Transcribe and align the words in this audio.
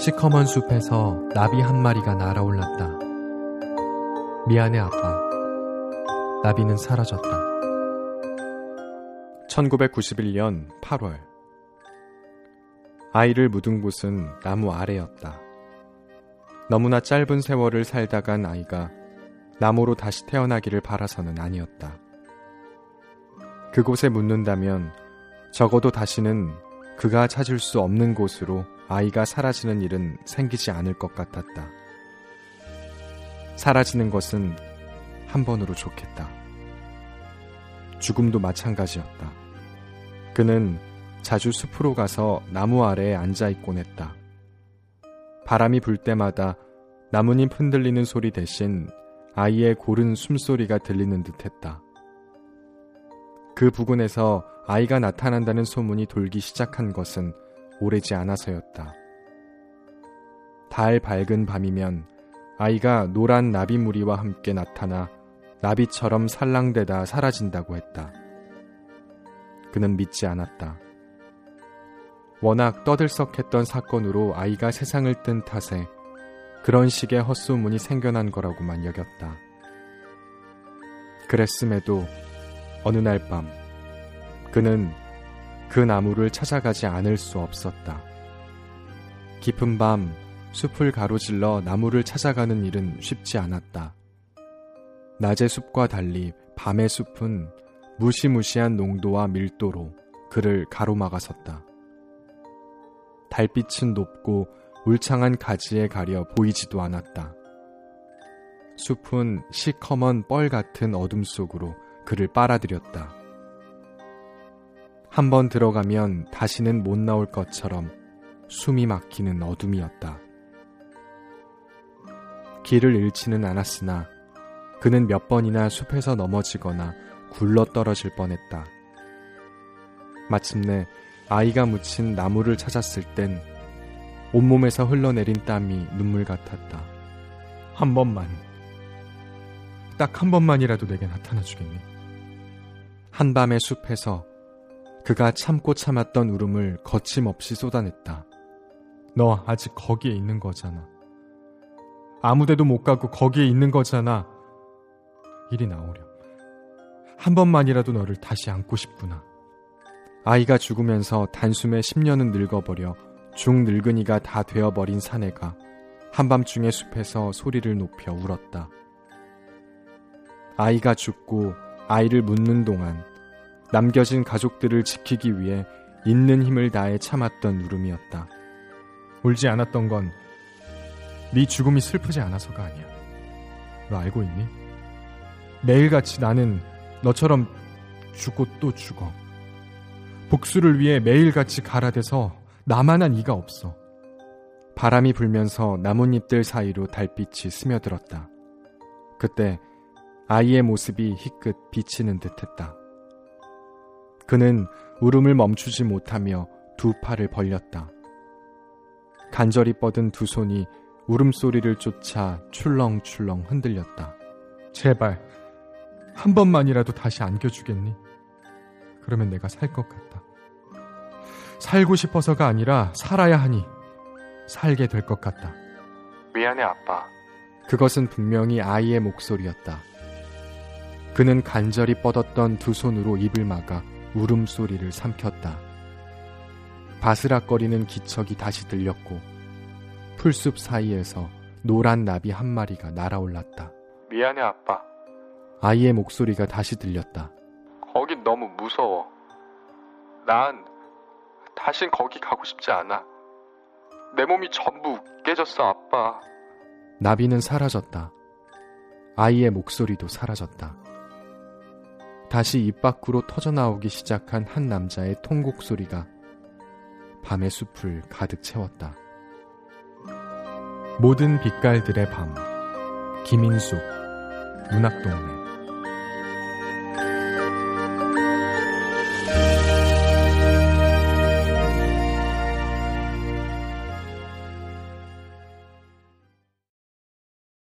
시커먼 0.00 0.46
숲에서 0.46 1.28
나비 1.34 1.60
한 1.60 1.82
마리가 1.82 2.14
날아올랐다. 2.14 2.88
미안해, 4.48 4.78
아빠. 4.78 5.20
나비는 6.42 6.78
사라졌다. 6.78 7.28
1991년 9.50 10.68
8월. 10.80 11.20
아이를 13.12 13.50
묻은 13.50 13.82
곳은 13.82 14.26
나무 14.42 14.72
아래였다. 14.72 15.38
너무나 16.70 17.00
짧은 17.00 17.42
세월을 17.42 17.84
살다 17.84 18.22
간 18.22 18.46
아이가 18.46 18.90
나무로 19.58 19.96
다시 19.96 20.24
태어나기를 20.24 20.80
바라서는 20.80 21.38
아니었다. 21.38 21.98
그곳에 23.74 24.08
묻는다면 24.08 24.92
적어도 25.52 25.90
다시는 25.90 26.54
그가 26.96 27.26
찾을 27.26 27.58
수 27.58 27.80
없는 27.80 28.14
곳으로 28.14 28.64
아이가 28.90 29.24
사라지는 29.24 29.82
일은 29.82 30.18
생기지 30.24 30.72
않을 30.72 30.94
것 30.94 31.14
같았다. 31.14 31.70
사라지는 33.54 34.10
것은 34.10 34.56
한 35.28 35.44
번으로 35.44 35.74
좋겠다. 35.74 36.28
죽음도 38.00 38.40
마찬가지였다. 38.40 39.30
그는 40.34 40.80
자주 41.22 41.52
숲으로 41.52 41.94
가서 41.94 42.42
나무 42.50 42.84
아래에 42.84 43.14
앉아 43.14 43.50
있곤 43.50 43.78
했다. 43.78 44.16
바람이 45.46 45.78
불 45.78 45.96
때마다 45.96 46.56
나뭇잎 47.12 47.48
흔들리는 47.56 48.04
소리 48.04 48.32
대신 48.32 48.88
아이의 49.36 49.76
고른 49.76 50.16
숨소리가 50.16 50.78
들리는 50.78 51.22
듯 51.22 51.44
했다. 51.44 51.80
그 53.54 53.70
부근에서 53.70 54.44
아이가 54.66 54.98
나타난다는 54.98 55.64
소문이 55.64 56.06
돌기 56.06 56.40
시작한 56.40 56.92
것은 56.92 57.32
오래지 57.80 58.14
않아서였다. 58.14 58.94
달 60.70 61.00
밝은 61.00 61.46
밤이면 61.46 62.06
아이가 62.58 63.06
노란 63.06 63.50
나비무리와 63.50 64.16
함께 64.16 64.52
나타나 64.52 65.10
나비처럼 65.62 66.28
살랑대다 66.28 67.06
사라진다고 67.06 67.76
했다. 67.76 68.12
그는 69.72 69.96
믿지 69.96 70.26
않았다. 70.26 70.78
워낙 72.40 72.84
떠들썩했던 72.84 73.64
사건으로 73.64 74.34
아이가 74.34 74.70
세상을 74.70 75.12
뜬 75.22 75.44
탓에 75.44 75.86
그런 76.62 76.88
식의 76.88 77.22
헛소문이 77.22 77.78
생겨난 77.78 78.30
거라고만 78.30 78.84
여겼다. 78.84 79.36
그랬음에도 81.28 82.04
어느 82.84 82.98
날 82.98 83.18
밤, 83.28 83.46
그는 84.52 84.90
그 85.70 85.78
나무를 85.78 86.30
찾아가지 86.30 86.86
않을 86.86 87.16
수 87.16 87.38
없었다. 87.38 88.02
깊은 89.40 89.78
밤, 89.78 90.12
숲을 90.50 90.90
가로질러 90.90 91.62
나무를 91.64 92.02
찾아가는 92.02 92.64
일은 92.64 92.96
쉽지 93.00 93.38
않았다. 93.38 93.94
낮의 95.20 95.48
숲과 95.48 95.86
달리 95.86 96.32
밤의 96.56 96.88
숲은 96.88 97.48
무시무시한 97.98 98.76
농도와 98.76 99.28
밀도로 99.28 99.94
그를 100.28 100.66
가로막아섰다. 100.70 101.64
달빛은 103.30 103.94
높고 103.94 104.48
울창한 104.84 105.38
가지에 105.38 105.86
가려 105.86 106.26
보이지도 106.34 106.82
않았다. 106.82 107.32
숲은 108.76 109.42
시커먼 109.52 110.26
뻘 110.26 110.48
같은 110.48 110.96
어둠 110.96 111.22
속으로 111.22 111.76
그를 112.04 112.26
빨아들였다. 112.26 113.19
한번 115.10 115.48
들어가면 115.48 116.30
다시는 116.30 116.84
못 116.84 116.96
나올 116.96 117.26
것처럼 117.26 117.90
숨이 118.48 118.86
막히는 118.86 119.42
어둠이었다. 119.42 120.18
길을 122.62 122.94
잃지는 122.94 123.44
않았으나 123.44 124.08
그는 124.80 125.08
몇 125.08 125.26
번이나 125.28 125.68
숲에서 125.68 126.14
넘어지거나 126.14 126.94
굴러 127.32 127.64
떨어질 127.64 128.14
뻔했다. 128.14 128.64
마침내 130.30 130.86
아이가 131.28 131.66
묻힌 131.66 132.14
나무를 132.14 132.56
찾았을 132.56 133.02
땐 133.14 133.40
온몸에서 134.32 134.84
흘러내린 134.84 135.34
땀이 135.44 135.88
눈물 135.96 136.24
같았다. 136.24 136.82
한 137.74 137.94
번만, 137.94 138.28
딱 139.98 140.22
한 140.22 140.30
번만이라도 140.30 140.86
내게 140.86 141.06
나타나 141.06 141.40
주겠니? 141.40 141.78
한밤의 143.10 143.58
숲에서 143.60 144.24
그가 145.04 145.30
참고 145.32 145.74
참았던 145.74 146.30
울음을 146.30 146.78
거침없이 146.84 147.54
쏟아냈다. 147.54 148.26
너 149.16 149.42
아직 149.46 149.72
거기에 149.74 150.12
있는 150.12 150.40
거잖아. 150.40 150.86
아무데도 152.22 152.64
못 152.64 152.82
가고 152.82 153.10
거기에 153.10 153.46
있는 153.46 153.70
거잖아. 153.70 154.26
이리 155.50 155.66
나오렴. 155.66 156.04
한 157.16 157.34
번만이라도 157.34 157.92
너를 157.92 158.16
다시 158.16 158.50
안고 158.50 158.76
싶구나. 158.76 159.22
아이가 160.24 160.58
죽으면서 160.58 161.26
단숨에 161.32 161.80
10년은 161.80 162.30
늙어버려 162.30 162.94
중 163.34 163.64
늙은이가 163.64 164.20
다 164.20 164.42
되어버린 164.42 165.00
사내가 165.00 165.56
한밤중에 166.12 166.70
숲에서 166.70 167.32
소리를 167.32 167.76
높여 167.78 168.12
울었다. 168.12 168.68
아이가 170.56 170.94
죽고 170.94 171.54
아이를 171.88 172.22
묻는 172.22 172.64
동안 172.64 173.04
남겨진 173.72 174.24
가족들을 174.24 174.84
지키기 174.84 175.40
위해 175.40 175.64
있는 176.04 176.42
힘을 176.42 176.70
다해 176.70 176.98
참았던 176.98 177.60
울음이었다. 177.62 178.28
울지 179.22 179.48
않았던 179.48 179.88
건 179.88 180.10
네 181.32 181.46
죽음이 181.46 181.80
슬프지 181.80 182.20
않아서가 182.20 182.64
아니야. 182.64 182.84
너 183.88 183.98
알고 183.98 184.22
있니? 184.22 184.46
매일같이 185.62 186.20
나는 186.20 186.60
너처럼 187.02 187.46
죽고 188.14 188.46
또 188.58 188.72
죽어. 188.72 189.12
복수를 190.28 190.78
위해 190.78 190.98
매일같이 191.00 191.62
갈아대서 191.62 192.36
나만한 192.64 193.14
이가 193.14 193.32
없어. 193.32 193.76
바람이 194.74 195.12
불면서 195.12 195.78
나뭇잎들 195.82 196.42
사이로 196.44 196.86
달빛이 196.86 197.50
스며들었다. 197.50 198.28
그때 199.18 199.58
아이의 200.28 200.62
모습이 200.62 201.14
희끗 201.18 201.70
비치는 201.70 202.18
듯 202.20 202.42
했다. 202.42 202.74
그는 204.30 204.68
울음을 205.00 205.34
멈추지 205.34 205.82
못하며 205.82 206.46
두 206.76 206.92
팔을 207.02 207.26
벌렸다. 207.30 207.90
간절히 209.32 209.72
뻗은 209.72 210.12
두 210.12 210.24
손이 210.24 210.68
울음소리를 211.08 211.74
쫓아 211.80 212.40
출렁출렁 212.52 213.46
흔들렸다. 213.48 214.14
제발, 214.72 215.20
한 216.14 216.32
번만이라도 216.32 216.92
다시 216.92 217.24
안겨주겠니? 217.24 217.92
그러면 219.02 219.30
내가 219.30 219.48
살 219.48 219.72
것 219.72 219.88
같다. 219.88 220.22
살고 221.58 221.96
싶어서가 221.96 222.46
아니라 222.46 222.92
살아야 222.94 223.36
하니 223.36 223.64
살게 224.46 224.86
될 224.86 225.06
것 225.06 225.20
같다. 225.20 225.52
미안해, 226.34 226.62
아빠. 226.62 227.04
그것은 227.68 228.06
분명히 228.06 228.62
아이의 228.62 229.00
목소리였다. 229.00 229.80
그는 231.14 231.42
간절히 231.42 232.00
뻗었던 232.00 232.58
두 232.58 232.72
손으로 232.72 233.16
입을 233.16 233.44
막아 233.44 233.82
울음소리를 234.14 234.90
삼켰다. 234.92 235.58
바스락거리는 237.00 237.86
기척이 237.86 238.36
다시 238.36 238.68
들렸고 238.68 239.18
풀숲 240.18 240.58
사이에서 240.58 241.28
노란 241.62 242.04
나비 242.04 242.30
한 242.30 242.46
마리가 242.46 242.90
날아올랐다. 242.90 243.72
미안해 244.10 244.40
아빠. 244.40 244.82
아이의 245.62 245.92
목소리가 245.92 246.46
다시 246.46 246.76
들렸다. 246.78 247.30
거긴 247.92 248.22
너무 248.24 248.48
무서워. 248.56 249.06
난 250.26 250.64
다신 251.56 251.90
거기 251.90 252.18
가고 252.18 252.44
싶지 252.44 252.70
않아. 252.70 253.04
내 254.16 254.24
몸이 254.24 254.48
전부 254.50 254.98
깨졌어 255.24 255.68
아빠. 255.68 256.20
나비는 257.00 257.40
사라졌다. 257.40 258.12
아이의 259.16 259.50
목소리도 259.50 260.08
사라졌다. 260.08 260.76
다시 262.30 262.60
입 262.60 262.80
밖으로 262.80 263.26
터져나오기 263.26 263.88
시작한 263.88 264.46
한 264.46 264.68
남자의 264.68 265.16
통곡 265.20 265.64
소리가 265.64 266.06
밤의 267.24 267.50
숲을 267.50 268.02
가득 268.08 268.42
채웠다. 268.44 268.94
모든 271.00 271.40
빛깔들의 271.40 272.08
밤 272.10 272.32
김인숙 273.24 273.78
문학동네 274.70 275.39